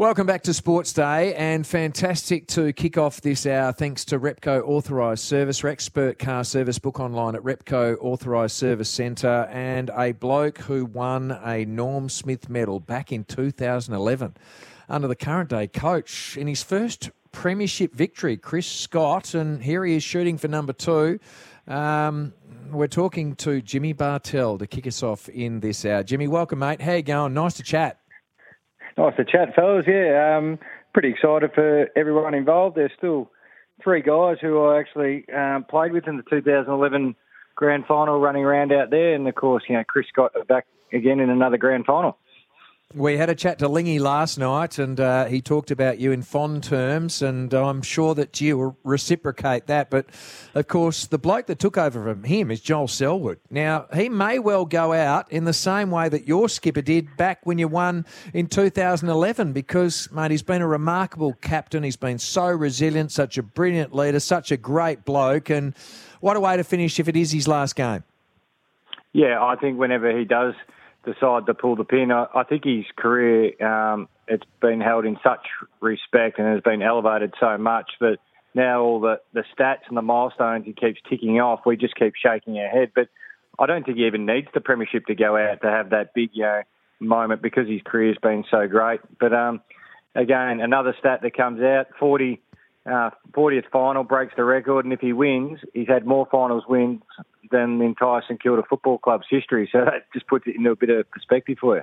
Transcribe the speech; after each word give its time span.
Welcome 0.00 0.26
back 0.26 0.44
to 0.44 0.54
Sports 0.54 0.94
Day, 0.94 1.34
and 1.34 1.66
fantastic 1.66 2.46
to 2.46 2.72
kick 2.72 2.96
off 2.96 3.20
this 3.20 3.44
hour 3.44 3.70
thanks 3.70 4.02
to 4.06 4.18
Repco 4.18 4.66
Authorised 4.66 5.22
Service, 5.22 5.62
expert 5.62 6.18
car 6.18 6.42
service. 6.42 6.78
Book 6.78 6.98
online 6.98 7.34
at 7.34 7.42
Repco 7.42 7.98
Authorised 8.00 8.56
Service 8.56 8.88
Centre, 8.88 9.46
and 9.52 9.90
a 9.94 10.12
bloke 10.12 10.56
who 10.56 10.86
won 10.86 11.38
a 11.44 11.66
Norm 11.66 12.08
Smith 12.08 12.48
medal 12.48 12.80
back 12.80 13.12
in 13.12 13.24
2011 13.24 14.38
under 14.88 15.06
the 15.06 15.14
current 15.14 15.50
day 15.50 15.66
coach 15.66 16.34
in 16.38 16.46
his 16.46 16.62
first 16.62 17.10
premiership 17.30 17.94
victory, 17.94 18.38
Chris 18.38 18.66
Scott, 18.66 19.34
and 19.34 19.62
here 19.62 19.84
he 19.84 19.96
is 19.96 20.02
shooting 20.02 20.38
for 20.38 20.48
number 20.48 20.72
two. 20.72 21.20
Um, 21.68 22.32
we're 22.70 22.86
talking 22.86 23.36
to 23.36 23.60
Jimmy 23.60 23.92
Bartel 23.92 24.56
to 24.56 24.66
kick 24.66 24.86
us 24.86 25.02
off 25.02 25.28
in 25.28 25.60
this 25.60 25.84
hour. 25.84 26.02
Jimmy, 26.02 26.26
welcome, 26.26 26.60
mate. 26.60 26.80
How 26.80 26.94
you 26.94 27.02
going? 27.02 27.34
Nice 27.34 27.52
to 27.58 27.62
chat. 27.62 28.00
Nice 28.96 29.16
to 29.16 29.24
chat, 29.24 29.54
fellas. 29.54 29.84
Yeah, 29.86 30.36
um, 30.36 30.58
pretty 30.92 31.10
excited 31.10 31.52
for 31.54 31.88
everyone 31.96 32.34
involved. 32.34 32.76
There's 32.76 32.92
still 32.96 33.30
three 33.82 34.02
guys 34.02 34.36
who 34.40 34.62
I 34.64 34.78
actually 34.78 35.24
um, 35.34 35.64
played 35.68 35.92
with 35.92 36.06
in 36.06 36.16
the 36.16 36.22
2011 36.24 37.14
grand 37.54 37.84
final 37.86 38.18
running 38.18 38.44
around 38.44 38.72
out 38.72 38.90
there. 38.90 39.14
And 39.14 39.26
of 39.28 39.34
course, 39.34 39.64
you 39.68 39.76
know, 39.76 39.84
Chris 39.86 40.06
got 40.14 40.32
back 40.48 40.66
again 40.92 41.20
in 41.20 41.30
another 41.30 41.56
grand 41.56 41.86
final. 41.86 42.18
We 42.92 43.18
had 43.18 43.30
a 43.30 43.36
chat 43.36 43.60
to 43.60 43.68
Lingy 43.68 44.00
last 44.00 44.36
night, 44.36 44.80
and 44.80 44.98
uh, 44.98 45.26
he 45.26 45.40
talked 45.40 45.70
about 45.70 46.00
you 46.00 46.10
in 46.10 46.22
fond 46.22 46.64
terms, 46.64 47.22
and 47.22 47.54
I'm 47.54 47.82
sure 47.82 48.16
that 48.16 48.40
you 48.40 48.58
will 48.58 48.76
reciprocate 48.82 49.68
that. 49.68 49.90
But 49.90 50.06
of 50.56 50.66
course, 50.66 51.06
the 51.06 51.16
bloke 51.16 51.46
that 51.46 51.60
took 51.60 51.78
over 51.78 52.02
from 52.02 52.24
him 52.24 52.50
is 52.50 52.60
Joel 52.60 52.88
Selwood. 52.88 53.38
Now, 53.48 53.86
he 53.94 54.08
may 54.08 54.40
well 54.40 54.64
go 54.64 54.92
out 54.92 55.30
in 55.30 55.44
the 55.44 55.52
same 55.52 55.92
way 55.92 56.08
that 56.08 56.26
your 56.26 56.48
skipper 56.48 56.82
did 56.82 57.16
back 57.16 57.46
when 57.46 57.58
you 57.58 57.68
won 57.68 58.06
in 58.34 58.48
2011, 58.48 59.52
because, 59.52 60.10
mate, 60.10 60.32
he's 60.32 60.42
been 60.42 60.60
a 60.60 60.66
remarkable 60.66 61.34
captain. 61.34 61.84
He's 61.84 61.94
been 61.94 62.18
so 62.18 62.46
resilient, 62.46 63.12
such 63.12 63.38
a 63.38 63.42
brilliant 63.44 63.94
leader, 63.94 64.18
such 64.18 64.50
a 64.50 64.56
great 64.56 65.04
bloke, 65.04 65.48
and 65.48 65.76
what 66.18 66.36
a 66.36 66.40
way 66.40 66.56
to 66.56 66.64
finish 66.64 66.98
if 66.98 67.06
it 67.06 67.14
is 67.14 67.30
his 67.30 67.46
last 67.46 67.76
game. 67.76 68.02
Yeah, 69.12 69.40
I 69.40 69.54
think 69.54 69.78
whenever 69.78 70.16
he 70.18 70.24
does 70.24 70.54
decide 71.04 71.46
to 71.46 71.54
pull 71.54 71.76
the 71.76 71.84
pin. 71.84 72.12
I, 72.12 72.26
I 72.34 72.44
think 72.44 72.64
his 72.64 72.84
career 72.96 73.62
um, 73.64 74.08
it's 74.28 74.44
been 74.60 74.80
held 74.80 75.04
in 75.04 75.18
such 75.22 75.46
respect 75.80 76.38
and 76.38 76.46
has 76.46 76.62
been 76.62 76.82
elevated 76.82 77.34
so 77.40 77.58
much 77.58 77.90
that 78.00 78.18
now 78.54 78.82
all 78.82 79.00
the, 79.00 79.20
the 79.32 79.44
stats 79.56 79.88
and 79.88 79.96
the 79.96 80.02
milestones 80.02 80.66
he 80.66 80.72
keeps 80.72 81.00
ticking 81.08 81.40
off, 81.40 81.60
we 81.64 81.76
just 81.76 81.94
keep 81.94 82.14
shaking 82.14 82.58
our 82.58 82.68
head. 82.68 82.92
But 82.94 83.08
I 83.58 83.66
don't 83.66 83.84
think 83.84 83.98
he 83.98 84.06
even 84.06 84.26
needs 84.26 84.48
the 84.54 84.60
premiership 84.60 85.06
to 85.06 85.14
go 85.14 85.36
out 85.36 85.62
to 85.62 85.68
have 85.68 85.90
that 85.90 86.14
big 86.14 86.30
you 86.32 86.42
know, 86.42 86.62
moment 87.00 87.42
because 87.42 87.68
his 87.68 87.80
career's 87.84 88.18
been 88.22 88.44
so 88.50 88.66
great. 88.66 89.00
But 89.18 89.32
um, 89.32 89.60
again, 90.14 90.60
another 90.60 90.94
stat 90.98 91.20
that 91.22 91.36
comes 91.36 91.60
out: 91.60 91.86
40 91.98 92.40
uh, 92.86 93.10
40th 93.32 93.70
final 93.70 94.04
breaks 94.04 94.32
the 94.36 94.44
record, 94.44 94.84
and 94.84 94.94
if 94.94 95.00
he 95.00 95.12
wins, 95.12 95.60
he's 95.74 95.88
had 95.88 96.06
more 96.06 96.26
finals 96.30 96.64
wins 96.68 97.02
than 97.50 97.78
the 97.78 97.84
entire 97.84 98.22
St 98.22 98.42
Kilda 98.42 98.62
Football 98.68 98.98
Club's 98.98 99.26
history. 99.28 99.68
So 99.70 99.84
that 99.84 100.12
just 100.12 100.26
puts 100.26 100.46
it 100.46 100.56
into 100.56 100.70
a 100.70 100.76
bit 100.76 100.90
of 100.90 101.10
perspective 101.10 101.58
for 101.60 101.76
you. 101.76 101.82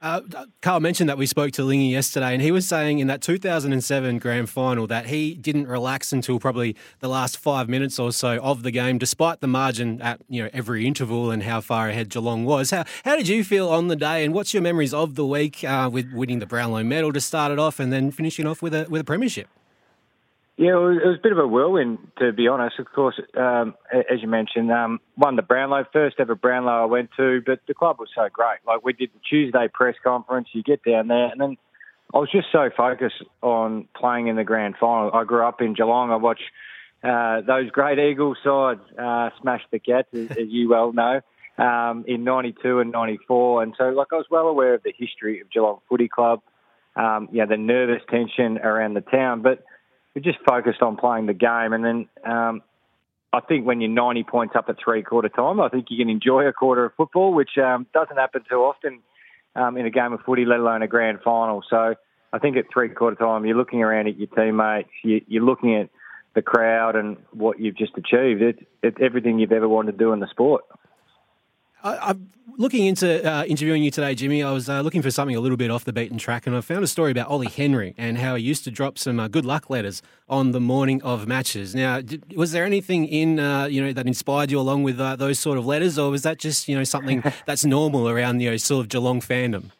Uh, 0.00 0.20
Carl 0.62 0.78
mentioned 0.78 1.08
that 1.08 1.18
we 1.18 1.26
spoke 1.26 1.50
to 1.52 1.64
Lingy 1.64 1.88
yesterday, 1.88 2.32
and 2.32 2.40
he 2.40 2.52
was 2.52 2.68
saying 2.68 3.00
in 3.00 3.08
that 3.08 3.20
2007 3.20 4.18
grand 4.18 4.48
final 4.48 4.86
that 4.86 5.06
he 5.06 5.34
didn't 5.34 5.66
relax 5.66 6.12
until 6.12 6.38
probably 6.38 6.76
the 7.00 7.08
last 7.08 7.36
five 7.36 7.68
minutes 7.68 7.98
or 7.98 8.12
so 8.12 8.36
of 8.38 8.62
the 8.62 8.70
game, 8.70 8.98
despite 8.98 9.40
the 9.40 9.48
margin 9.48 10.00
at 10.00 10.20
you 10.28 10.40
know 10.40 10.50
every 10.52 10.86
interval 10.86 11.32
and 11.32 11.42
how 11.42 11.60
far 11.60 11.88
ahead 11.88 12.10
Geelong 12.10 12.44
was. 12.44 12.70
How, 12.70 12.84
how 13.04 13.16
did 13.16 13.26
you 13.26 13.42
feel 13.42 13.68
on 13.68 13.88
the 13.88 13.96
day, 13.96 14.24
and 14.24 14.32
what's 14.32 14.54
your 14.54 14.62
memories 14.62 14.94
of 14.94 15.16
the 15.16 15.26
week 15.26 15.64
uh, 15.64 15.90
with 15.92 16.12
winning 16.12 16.38
the 16.38 16.46
Brownlow 16.46 16.84
medal 16.84 17.12
to 17.12 17.20
start 17.20 17.50
it 17.50 17.58
off, 17.58 17.80
and 17.80 17.92
then 17.92 18.12
finishing 18.12 18.46
off 18.46 18.62
with 18.62 18.74
a 18.74 18.86
with 18.88 19.00
a 19.00 19.04
premiership? 19.04 19.48
Yeah, 20.58 20.72
it 20.72 21.04
was, 21.06 21.16
a 21.20 21.22
bit 21.22 21.30
of 21.30 21.38
a 21.38 21.46
whirlwind, 21.46 21.98
to 22.18 22.32
be 22.32 22.48
honest. 22.48 22.80
Of 22.80 22.90
course, 22.92 23.20
um, 23.36 23.76
as 23.92 24.20
you 24.20 24.26
mentioned, 24.26 24.72
um, 24.72 24.98
won 25.16 25.36
the 25.36 25.42
Brownlow, 25.42 25.84
first 25.92 26.16
ever 26.18 26.34
Brownlow 26.34 26.82
I 26.82 26.84
went 26.86 27.10
to, 27.16 27.40
but 27.46 27.60
the 27.68 27.74
club 27.74 27.98
was 28.00 28.08
so 28.12 28.28
great. 28.32 28.58
Like, 28.66 28.84
we 28.84 28.92
did 28.92 29.10
the 29.14 29.20
Tuesday 29.30 29.68
press 29.72 29.94
conference, 30.02 30.48
you 30.50 30.64
get 30.64 30.82
down 30.82 31.06
there, 31.06 31.26
and 31.26 31.40
then 31.40 31.56
I 32.12 32.18
was 32.18 32.28
just 32.28 32.48
so 32.50 32.70
focused 32.76 33.22
on 33.40 33.86
playing 33.94 34.26
in 34.26 34.34
the 34.34 34.42
grand 34.42 34.74
final. 34.80 35.12
I 35.14 35.22
grew 35.22 35.46
up 35.46 35.60
in 35.60 35.74
Geelong. 35.74 36.10
I 36.10 36.16
watched 36.16 36.42
uh, 37.04 37.42
those 37.42 37.70
great 37.70 38.00
Eagles 38.00 38.38
sides 38.42 38.80
uh, 38.98 39.30
smash 39.40 39.62
the 39.70 39.78
Cats, 39.78 40.08
as, 40.12 40.32
as 40.32 40.48
you 40.48 40.70
well 40.70 40.92
know, 40.92 41.20
um, 41.56 42.04
in 42.08 42.24
92 42.24 42.80
and 42.80 42.90
94. 42.90 43.62
And 43.62 43.74
so, 43.78 43.90
like, 43.90 44.08
I 44.12 44.16
was 44.16 44.26
well 44.28 44.48
aware 44.48 44.74
of 44.74 44.82
the 44.82 44.92
history 44.98 45.40
of 45.40 45.52
Geelong 45.52 45.78
Footy 45.88 46.08
Club, 46.08 46.40
um, 46.96 47.28
yeah, 47.30 47.46
the 47.46 47.56
nervous 47.56 48.02
tension 48.10 48.58
around 48.58 48.94
the 48.94 49.02
town. 49.02 49.42
But 49.42 49.62
we 50.18 50.32
just 50.32 50.44
focused 50.44 50.82
on 50.82 50.96
playing 50.96 51.26
the 51.26 51.32
game. 51.32 51.72
And 51.72 51.84
then 51.84 52.08
um, 52.24 52.62
I 53.32 53.38
think 53.40 53.64
when 53.64 53.80
you're 53.80 53.90
90 53.90 54.24
points 54.24 54.56
up 54.56 54.68
at 54.68 54.76
three 54.82 55.02
quarter 55.02 55.28
time, 55.28 55.60
I 55.60 55.68
think 55.68 55.86
you 55.90 55.96
can 55.96 56.10
enjoy 56.10 56.46
a 56.46 56.52
quarter 56.52 56.84
of 56.84 56.92
football, 56.96 57.32
which 57.32 57.56
um, 57.56 57.86
doesn't 57.94 58.16
happen 58.16 58.42
too 58.50 58.56
often 58.56 58.98
um, 59.54 59.76
in 59.76 59.86
a 59.86 59.90
game 59.90 60.12
of 60.12 60.20
footy, 60.22 60.44
let 60.44 60.58
alone 60.58 60.82
a 60.82 60.88
grand 60.88 61.20
final. 61.22 61.62
So 61.70 61.94
I 62.32 62.38
think 62.38 62.56
at 62.56 62.64
three 62.72 62.88
quarter 62.88 63.14
time, 63.14 63.46
you're 63.46 63.56
looking 63.56 63.80
around 63.80 64.08
at 64.08 64.18
your 64.18 64.26
teammates, 64.26 64.90
you, 65.04 65.20
you're 65.28 65.44
looking 65.44 65.76
at 65.76 65.88
the 66.34 66.42
crowd 66.42 66.96
and 66.96 67.16
what 67.32 67.60
you've 67.60 67.76
just 67.76 67.92
achieved. 67.96 68.42
It's 68.42 68.62
it, 68.82 69.00
everything 69.00 69.38
you've 69.38 69.52
ever 69.52 69.68
wanted 69.68 69.92
to 69.92 69.98
do 69.98 70.12
in 70.12 70.18
the 70.18 70.28
sport. 70.28 70.64
I, 71.82 72.10
am 72.10 72.30
looking 72.56 72.86
into 72.86 73.24
uh, 73.24 73.44
interviewing 73.44 73.84
you 73.84 73.90
today, 73.90 74.14
Jimmy. 74.14 74.42
I 74.42 74.50
was 74.50 74.68
uh, 74.68 74.80
looking 74.80 75.02
for 75.02 75.10
something 75.10 75.36
a 75.36 75.40
little 75.40 75.56
bit 75.56 75.70
off 75.70 75.84
the 75.84 75.92
beaten 75.92 76.18
track, 76.18 76.46
and 76.46 76.56
I 76.56 76.60
found 76.60 76.82
a 76.82 76.88
story 76.88 77.12
about 77.12 77.28
Ollie 77.28 77.48
Henry 77.48 77.94
and 77.96 78.18
how 78.18 78.34
he 78.34 78.42
used 78.42 78.64
to 78.64 78.70
drop 78.70 78.98
some 78.98 79.20
uh, 79.20 79.28
good 79.28 79.44
luck 79.44 79.70
letters 79.70 80.02
on 80.28 80.50
the 80.50 80.60
morning 80.60 81.00
of 81.02 81.28
matches. 81.28 81.74
Now, 81.74 82.00
did, 82.00 82.36
was 82.36 82.52
there 82.52 82.64
anything 82.64 83.06
in 83.06 83.38
uh, 83.38 83.66
you 83.66 83.82
know 83.82 83.92
that 83.92 84.06
inspired 84.06 84.50
you 84.50 84.58
along 84.58 84.82
with 84.82 85.00
uh, 85.00 85.16
those 85.16 85.38
sort 85.38 85.56
of 85.56 85.66
letters, 85.66 85.98
or 85.98 86.10
was 86.10 86.22
that 86.22 86.38
just 86.38 86.68
you 86.68 86.76
know 86.76 86.84
something 86.84 87.22
that's 87.46 87.64
normal 87.64 88.08
around 88.08 88.40
you 88.40 88.50
know 88.50 88.56
sort 88.56 88.84
of 88.84 88.88
Geelong 88.88 89.20
fandom? 89.20 89.70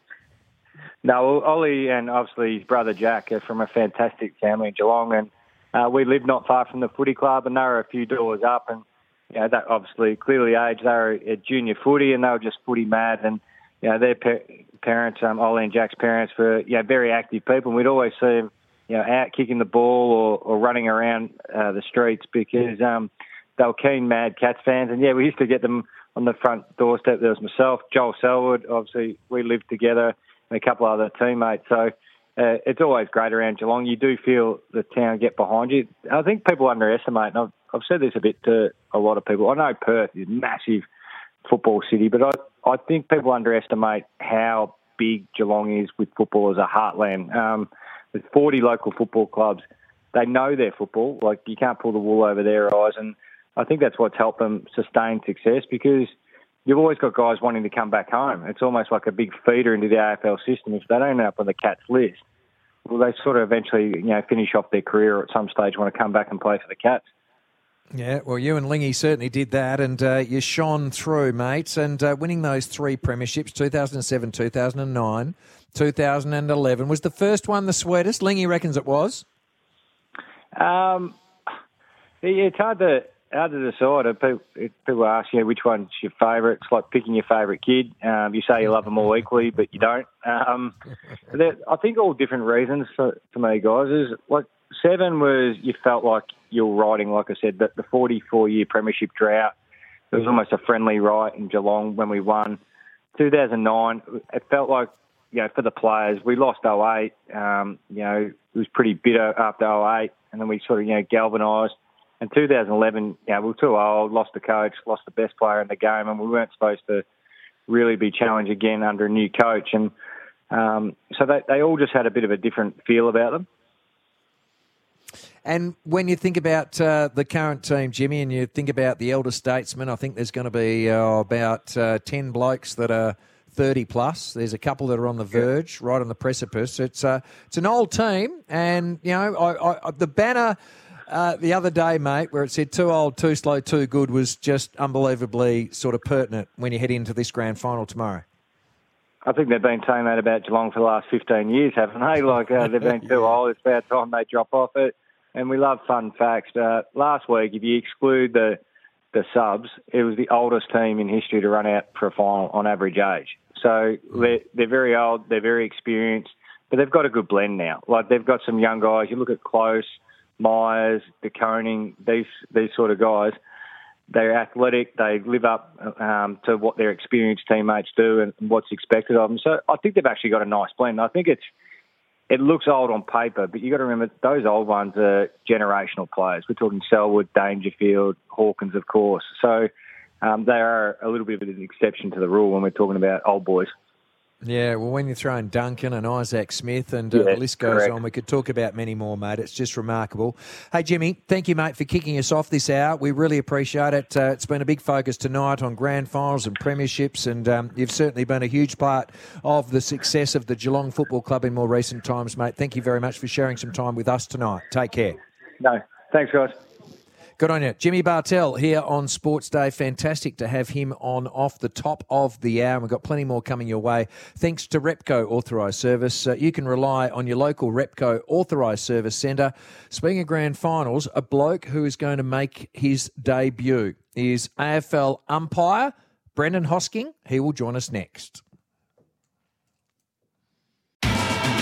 No, 1.03 1.41
Ollie 1.41 1.89
and 1.89 2.09
obviously 2.09 2.57
his 2.57 2.63
brother 2.63 2.93
Jack 2.93 3.31
are 3.31 3.39
from 3.39 3.61
a 3.61 3.67
fantastic 3.67 4.35
family 4.39 4.69
in 4.69 4.73
Geelong, 4.73 5.13
and 5.13 5.31
uh, 5.73 5.89
we 5.89 6.05
live 6.05 6.25
not 6.25 6.47
far 6.47 6.65
from 6.65 6.79
the 6.79 6.89
footy 6.89 7.13
club, 7.13 7.45
and 7.45 7.57
they 7.57 7.61
were 7.61 7.79
a 7.79 7.85
few 7.85 8.05
doors 8.05 8.41
up, 8.45 8.65
and 8.69 8.83
you 9.33 9.39
know, 9.39 9.47
that 9.47 9.67
obviously 9.69 10.15
clearly 10.15 10.55
age. 10.55 10.79
They 10.79 10.89
were 10.89 11.19
at 11.27 11.45
junior 11.45 11.75
footy 11.83 12.13
and 12.13 12.23
they 12.23 12.29
were 12.29 12.39
just 12.39 12.57
footy 12.65 12.85
mad. 12.85 13.19
And, 13.23 13.39
you 13.81 13.89
know, 13.89 13.99
their 13.99 14.15
parents, 14.81 15.19
um, 15.21 15.39
Ollie 15.39 15.63
and 15.63 15.73
Jack's 15.73 15.95
parents 15.95 16.33
were, 16.37 16.61
you 16.61 16.77
know, 16.77 16.83
very 16.83 17.11
active 17.11 17.45
people. 17.45 17.71
And 17.71 17.75
we'd 17.75 17.87
always 17.87 18.13
see 18.19 18.25
them, 18.25 18.51
you 18.87 18.97
know, 18.97 19.03
out 19.03 19.33
kicking 19.35 19.59
the 19.59 19.65
ball 19.65 20.11
or, 20.11 20.37
or 20.39 20.59
running 20.59 20.87
around 20.87 21.31
uh, 21.53 21.71
the 21.71 21.83
streets 21.87 22.25
because 22.31 22.81
um, 22.81 23.11
they 23.57 23.65
were 23.65 23.73
keen, 23.73 24.07
mad 24.07 24.35
Cats 24.39 24.59
fans. 24.65 24.89
And, 24.91 25.01
yeah, 25.01 25.13
we 25.13 25.25
used 25.25 25.37
to 25.37 25.47
get 25.47 25.61
them 25.61 25.83
on 26.15 26.25
the 26.25 26.33
front 26.33 26.63
doorstep. 26.77 27.19
There 27.21 27.29
was 27.29 27.41
myself, 27.41 27.81
Joel 27.93 28.15
Selwood. 28.19 28.65
Obviously, 28.65 29.19
we 29.29 29.43
lived 29.43 29.65
together 29.69 30.15
and 30.49 30.57
a 30.57 30.59
couple 30.59 30.87
other 30.87 31.11
teammates. 31.19 31.65
So, 31.69 31.91
uh, 32.39 32.57
it's 32.65 32.79
always 32.79 33.07
great 33.11 33.33
around 33.33 33.57
Geelong. 33.57 33.85
You 33.85 33.97
do 33.97 34.15
feel 34.23 34.59
the 34.71 34.83
town 34.83 35.17
get 35.17 35.35
behind 35.35 35.71
you. 35.71 35.87
I 36.09 36.21
think 36.21 36.45
people 36.45 36.69
underestimate, 36.69 37.35
and 37.35 37.37
I've, 37.37 37.51
I've 37.73 37.81
said 37.85 37.99
this 37.99 38.13
a 38.15 38.21
bit 38.21 38.41
to 38.43 38.69
a 38.93 38.97
lot 38.97 39.17
of 39.17 39.25
people. 39.25 39.49
I 39.49 39.55
know 39.55 39.73
Perth 39.73 40.11
is 40.15 40.25
a 40.25 40.31
massive 40.31 40.83
football 41.49 41.83
city, 41.91 42.07
but 42.07 42.23
I, 42.23 42.31
I 42.69 42.77
think 42.77 43.09
people 43.09 43.33
underestimate 43.33 44.03
how 44.21 44.75
big 44.97 45.25
Geelong 45.35 45.81
is 45.81 45.89
with 45.97 46.07
football 46.15 46.51
as 46.51 46.57
a 46.57 46.65
heartland. 46.65 47.35
Um, 47.35 47.67
with 48.13 48.23
40 48.31 48.61
local 48.61 48.93
football 48.93 49.27
clubs, 49.27 49.63
they 50.13 50.25
know 50.25 50.55
their 50.55 50.71
football. 50.71 51.19
Like 51.21 51.41
you 51.45 51.57
can't 51.57 51.77
pull 51.77 51.91
the 51.91 51.99
wool 51.99 52.23
over 52.23 52.41
their 52.41 52.73
eyes, 52.73 52.93
and 52.95 53.15
I 53.57 53.65
think 53.65 53.81
that's 53.81 53.99
what's 53.99 54.17
helped 54.17 54.39
them 54.39 54.65
sustain 54.73 55.19
success 55.25 55.63
because 55.69 56.07
you've 56.63 56.77
always 56.77 56.97
got 56.99 57.13
guys 57.13 57.41
wanting 57.41 57.63
to 57.63 57.69
come 57.69 57.89
back 57.89 58.11
home. 58.11 58.45
It's 58.47 58.61
almost 58.61 58.93
like 58.93 59.07
a 59.07 59.11
big 59.11 59.31
feeder 59.45 59.73
into 59.73 59.89
the 59.89 59.95
AFL 59.95 60.37
system. 60.45 60.73
If 60.73 60.83
they 60.87 60.97
don't 60.97 61.09
end 61.09 61.21
up 61.21 61.35
on 61.39 61.45
the 61.45 61.53
Cats 61.53 61.81
list, 61.89 62.19
well, 62.89 62.99
they 62.99 63.13
sort 63.23 63.37
of 63.37 63.43
eventually, 63.43 63.87
you 63.87 64.03
know, 64.03 64.21
finish 64.27 64.55
off 64.55 64.71
their 64.71 64.81
career 64.81 65.21
at 65.21 65.29
some 65.31 65.49
stage 65.49 65.77
want 65.77 65.93
to 65.93 65.97
come 65.97 66.11
back 66.11 66.27
and 66.31 66.39
play 66.39 66.57
for 66.57 66.67
the 66.67 66.75
Cats. 66.75 67.05
Yeah, 67.93 68.19
well, 68.23 68.37
you 68.37 68.55
and 68.55 68.69
Lingy 68.69 68.93
certainly 68.93 69.29
did 69.29 69.49
that, 69.51 69.79
and 69.79 70.01
uh, 70.03 70.17
you 70.17 70.41
shone 70.41 70.91
through, 70.91 71.33
mates, 71.33 71.75
and 71.75 72.01
uh, 72.03 72.15
winning 72.19 72.43
those 72.43 72.67
three 72.67 72.95
premierships 72.95 73.51
2007, 73.51 74.31
2009, 74.31 75.35
2011. 75.73 76.87
Was 76.87 77.01
the 77.01 77.09
first 77.09 77.47
one 77.47 77.65
the 77.65 77.73
sweetest? 77.73 78.21
Lingy 78.21 78.45
reckons 78.45 78.77
it 78.77 78.85
was. 78.85 79.25
Um, 80.55 81.15
it's 82.21 82.57
hard 82.57 82.79
to 82.79 83.05
hard 83.31 83.51
to 83.51 83.71
decide. 83.71 84.05
People, 84.19 84.41
people 84.85 85.05
ask 85.05 85.29
you 85.33 85.39
know, 85.39 85.45
which 85.45 85.59
one's 85.65 85.89
your 86.01 86.11
favourite. 86.19 86.59
It's 86.61 86.71
like 86.71 86.89
picking 86.91 87.15
your 87.15 87.25
favourite 87.27 87.61
kid. 87.61 87.93
Um, 88.03 88.33
you 88.33 88.41
say 88.47 88.63
you 88.63 88.71
love 88.71 88.85
them 88.85 88.97
all 88.97 89.15
equally, 89.15 89.49
but 89.49 89.73
you 89.73 89.79
don't. 89.79 90.07
Um, 90.25 90.73
I 91.33 91.75
think 91.77 91.97
all 91.97 92.13
different 92.13 92.45
reasons 92.45 92.87
for, 92.95 93.19
for 93.31 93.39
me, 93.39 93.59
guys. 93.59 93.87
Is 93.89 94.17
like 94.29 94.45
seven 94.81 95.19
was 95.19 95.57
you 95.61 95.73
felt 95.83 96.03
like 96.03 96.23
you 96.49 96.65
were 96.65 96.75
riding, 96.75 97.11
like 97.11 97.29
I 97.29 97.35
said, 97.39 97.59
the, 97.59 97.71
the 97.75 97.83
44 97.83 98.49
year 98.49 98.65
premiership 98.67 99.11
drought. 99.17 99.53
It 100.11 100.15
was 100.15 100.25
almost 100.25 100.51
a 100.51 100.57
friendly 100.57 100.97
right 100.99 101.33
in 101.35 101.49
Geelong 101.49 101.95
when 101.95 102.09
we 102.09 102.19
won. 102.19 102.57
2009, 103.19 104.01
it 104.33 104.43
felt 104.49 104.69
like 104.69 104.89
you 105.31 105.41
know, 105.41 105.49
for 105.53 105.61
the 105.61 105.71
players, 105.71 106.19
we 106.25 106.35
lost 106.35 106.59
08. 106.65 107.13
Um, 107.35 107.79
you 107.89 108.03
know, 108.03 108.31
it 108.55 108.57
was 108.57 108.67
pretty 108.73 108.93
bitter 108.93 109.37
after 109.37 109.65
08, 109.65 110.11
and 110.31 110.41
then 110.41 110.47
we 110.47 110.61
sort 110.65 110.81
of, 110.81 110.87
you 110.87 110.95
know, 110.95 111.03
galvanised. 111.09 111.73
In 112.21 112.29
2011, 112.29 113.17
you 113.27 113.33
know, 113.33 113.41
we 113.41 113.47
were 113.47 113.53
too 113.53 113.77
old, 113.77 114.11
lost 114.11 114.31
the 114.33 114.39
coach, 114.39 114.73
lost 114.85 115.03
the 115.05 115.11
best 115.11 115.37
player 115.37 115.61
in 115.61 115.67
the 115.67 115.75
game, 115.75 116.07
and 116.07 116.19
we 116.19 116.27
weren't 116.27 116.51
supposed 116.53 116.81
to 116.87 117.03
really 117.67 117.95
be 117.95 118.11
challenged 118.11 118.51
again 118.51 118.83
under 118.83 119.05
a 119.05 119.09
new 119.09 119.29
coach. 119.29 119.69
And 119.73 119.91
um, 120.49 120.95
so 121.17 121.25
they, 121.25 121.41
they 121.47 121.61
all 121.61 121.77
just 121.77 121.93
had 121.93 122.05
a 122.05 122.11
bit 122.11 122.23
of 122.25 122.31
a 122.31 122.37
different 122.37 122.81
feel 122.85 123.07
about 123.07 123.31
them. 123.31 123.47
And 125.45 125.75
when 125.83 126.09
you 126.09 126.17
think 126.17 126.35
about 126.35 126.79
uh, 126.81 127.09
the 127.13 127.23
current 127.23 127.63
team, 127.63 127.91
Jimmy, 127.91 128.21
and 128.21 128.31
you 128.31 128.45
think 128.45 128.67
about 128.67 128.99
the 128.99 129.11
elder 129.11 129.31
statesmen, 129.31 129.87
I 129.87 129.95
think 129.95 130.15
there's 130.15 130.31
going 130.31 130.45
to 130.45 130.51
be 130.51 130.89
uh, 130.89 130.99
about 130.99 131.75
uh, 131.77 131.99
10 131.99 132.31
blokes 132.31 132.75
that 132.75 132.91
are 132.91 133.15
30 133.51 133.85
plus. 133.85 134.33
There's 134.33 134.53
a 134.53 134.57
couple 134.57 134.87
that 134.87 134.99
are 134.99 135.07
on 135.07 135.17
the 135.17 135.23
verge, 135.23 135.81
right 135.81 136.01
on 136.01 136.07
the 136.07 136.15
precipice. 136.15 136.79
It's 136.79 137.03
uh, 137.03 137.21
it's 137.47 137.57
an 137.57 137.65
old 137.65 137.91
team, 137.91 138.41
and 138.47 138.99
you 139.01 139.11
know 139.11 139.35
I, 139.35 139.87
I, 139.87 139.91
the 139.91 140.07
banner. 140.07 140.57
Uh, 141.09 141.35
the 141.37 141.53
other 141.53 141.69
day, 141.69 141.97
mate, 141.97 142.31
where 142.31 142.43
it 142.43 142.51
said 142.51 142.71
too 142.71 142.91
old, 142.91 143.17
too 143.17 143.35
slow, 143.35 143.59
too 143.59 143.87
good 143.87 144.11
was 144.11 144.35
just 144.35 144.75
unbelievably 144.77 145.69
sort 145.71 145.95
of 145.95 146.01
pertinent 146.01 146.47
when 146.55 146.71
you 146.71 146.79
head 146.79 146.91
into 146.91 147.13
this 147.13 147.31
grand 147.31 147.59
final 147.59 147.85
tomorrow. 147.85 148.23
I 149.25 149.33
think 149.33 149.49
they've 149.49 149.61
been 149.61 149.81
saying 149.85 150.05
that 150.05 150.17
about 150.17 150.45
Geelong 150.45 150.71
for 150.71 150.79
the 150.79 150.85
last 150.85 151.07
15 151.11 151.49
years, 151.49 151.73
haven't 151.75 151.99
they? 151.99 152.21
Like, 152.29 152.51
uh, 152.51 152.67
they've 152.67 152.81
been 152.81 153.07
too 153.07 153.25
old. 153.25 153.51
It's 153.51 153.59
about 153.61 153.89
time 153.89 154.11
they 154.11 154.25
drop 154.29 154.49
off 154.53 154.71
it. 154.75 154.95
And 155.33 155.49
we 155.49 155.57
love 155.57 155.79
fun 155.87 156.11
facts. 156.17 156.55
Uh, 156.55 156.83
last 156.95 157.29
week, 157.29 157.51
if 157.53 157.63
you 157.63 157.77
exclude 157.77 158.33
the 158.33 158.59
the 159.13 159.23
subs, 159.33 159.69
it 159.91 160.03
was 160.03 160.15
the 160.17 160.29
oldest 160.29 160.71
team 160.71 160.99
in 160.99 161.09
history 161.09 161.41
to 161.41 161.49
run 161.49 161.65
out 161.65 161.85
for 161.97 162.07
a 162.07 162.11
final 162.11 162.49
on 162.49 162.67
average 162.67 162.97
age. 162.97 163.39
So 163.61 163.97
they're, 164.15 164.39
they're 164.53 164.67
very 164.67 164.95
old, 164.95 165.27
they're 165.29 165.41
very 165.41 165.65
experienced, 165.65 166.29
but 166.69 166.77
they've 166.77 166.89
got 166.89 167.05
a 167.05 167.09
good 167.09 167.27
blend 167.27 167.57
now. 167.57 167.81
Like 167.87 168.09
they've 168.09 168.23
got 168.23 168.41
some 168.45 168.59
young 168.59 168.79
guys. 168.79 169.07
You 169.09 169.15
look 169.15 169.31
at 169.31 169.43
Close, 169.43 169.85
Miers, 170.39 171.01
De 171.21 171.29
Koning, 171.29 171.95
these 172.05 172.25
these 172.51 172.69
sort 172.75 172.91
of 172.91 172.99
guys. 172.99 173.33
They're 174.11 174.35
athletic. 174.35 174.97
They 174.97 175.19
live 175.23 175.45
up 175.45 175.77
um, 175.99 176.39
to 176.45 176.57
what 176.57 176.77
their 176.77 176.89
experienced 176.89 177.43
teammates 177.47 177.89
do 177.95 178.21
and 178.21 178.33
what's 178.39 178.71
expected 178.71 179.15
of 179.15 179.29
them. 179.29 179.37
So 179.37 179.59
I 179.69 179.75
think 179.77 179.93
they've 179.93 180.05
actually 180.05 180.31
got 180.31 180.41
a 180.41 180.45
nice 180.45 180.71
blend. 180.75 180.99
I 180.99 181.09
think 181.09 181.27
it's 181.27 181.43
it 182.29 182.39
looks 182.39 182.65
old 182.67 182.91
on 182.91 183.03
paper, 183.03 183.47
but 183.47 183.61
you 183.61 183.71
got 183.71 183.77
to 183.77 183.85
remember 183.85 184.13
those 184.21 184.45
old 184.45 184.67
ones 184.67 184.93
are 184.97 185.31
generational 185.49 186.09
players. 186.09 186.45
We're 186.47 186.55
talking 186.55 186.81
Selwood, 186.89 187.27
Dangerfield, 187.33 188.17
Hawkins, 188.27 188.75
of 188.75 188.85
course. 188.85 189.23
So 189.41 189.67
um, 190.21 190.45
they 190.45 190.53
are 190.53 190.97
a 191.01 191.09
little 191.09 191.25
bit 191.25 191.41
of 191.41 191.47
an 191.47 191.61
exception 191.61 192.11
to 192.11 192.19
the 192.19 192.29
rule 192.29 192.51
when 192.51 192.61
we're 192.61 192.69
talking 192.69 192.97
about 192.97 193.21
old 193.25 193.45
boys. 193.45 193.67
Yeah, 194.41 194.75
well, 194.75 194.91
when 194.91 195.07
you 195.07 195.15
throw 195.15 195.35
in 195.35 195.49
Duncan 195.49 195.91
and 195.91 196.07
Isaac 196.07 196.53
Smith 196.53 196.93
and 196.93 197.13
uh, 197.13 197.23
the 197.23 197.35
list 197.35 197.59
goes 197.59 197.79
correct. 197.79 197.91
on, 197.91 198.03
we 198.03 198.11
could 198.11 198.25
talk 198.25 198.47
about 198.47 198.73
many 198.73 198.95
more, 198.95 199.17
mate. 199.17 199.37
It's 199.37 199.51
just 199.51 199.75
remarkable. 199.75 200.37
Hey, 200.71 200.83
Jimmy, 200.83 201.19
thank 201.27 201.49
you, 201.49 201.55
mate, 201.55 201.75
for 201.75 201.83
kicking 201.83 202.17
us 202.17 202.31
off 202.31 202.49
this 202.49 202.69
hour. 202.69 202.95
We 202.95 203.11
really 203.11 203.37
appreciate 203.37 203.93
it. 203.93 204.15
Uh, 204.15 204.31
it's 204.31 204.45
been 204.45 204.61
a 204.61 204.65
big 204.65 204.79
focus 204.79 205.17
tonight 205.17 205.61
on 205.61 205.75
grand 205.75 206.09
finals 206.09 206.47
and 206.47 206.57
premierships, 206.57 207.27
and 207.27 207.49
um, 207.49 207.71
you've 207.75 207.91
certainly 207.91 208.23
been 208.23 208.41
a 208.41 208.47
huge 208.47 208.77
part 208.77 209.11
of 209.43 209.71
the 209.71 209.81
success 209.81 210.35
of 210.35 210.45
the 210.45 210.55
Geelong 210.55 210.91
Football 210.91 211.21
Club 211.21 211.43
in 211.43 211.53
more 211.53 211.67
recent 211.67 212.05
times, 212.05 212.37
mate. 212.37 212.55
Thank 212.55 212.77
you 212.77 212.81
very 212.81 213.01
much 213.01 213.19
for 213.19 213.27
sharing 213.27 213.57
some 213.57 213.73
time 213.73 213.93
with 213.93 214.07
us 214.07 214.25
tonight. 214.25 214.61
Take 214.71 214.91
care. 214.91 215.15
No, 215.59 215.81
thanks, 216.13 216.31
guys. 216.31 216.51
Good 217.39 217.51
on 217.51 217.61
you. 217.61 217.73
Jimmy 217.73 218.01
Bartel 218.01 218.55
here 218.55 218.81
on 218.81 219.07
Sports 219.07 219.49
Day. 219.49 219.69
Fantastic 219.69 220.35
to 220.39 220.47
have 220.49 220.67
him 220.67 220.91
on 220.99 221.25
off 221.27 221.57
the 221.57 221.69
top 221.69 222.03
of 222.09 222.41
the 222.41 222.65
hour. 222.65 222.81
We've 222.81 222.89
got 222.89 223.01
plenty 223.01 223.23
more 223.23 223.41
coming 223.41 223.65
your 223.65 223.79
way. 223.79 224.09
Thanks 224.37 224.67
to 224.67 224.81
Repco 224.81 225.25
Authorised 225.31 225.79
Service. 225.79 226.27
Uh, 226.27 226.33
you 226.33 226.51
can 226.51 226.67
rely 226.67 227.07
on 227.07 227.27
your 227.27 227.37
local 227.37 227.71
Repco 227.71 228.19
Authorised 228.27 228.83
Service 228.83 229.15
Centre. 229.15 229.53
Speaking 229.87 230.19
of 230.19 230.27
grand 230.27 230.57
finals, 230.57 231.07
a 231.15 231.21
bloke 231.21 231.63
who 231.63 231.85
is 231.85 231.95
going 231.95 232.17
to 232.17 232.23
make 232.23 232.69
his 232.73 233.09
debut 233.21 233.95
is 234.17 234.49
AFL 234.59 235.19
umpire 235.29 235.93
Brendan 236.35 236.65
Hosking. 236.65 237.13
He 237.25 237.39
will 237.39 237.53
join 237.53 237.77
us 237.77 237.89
next. 237.89 238.41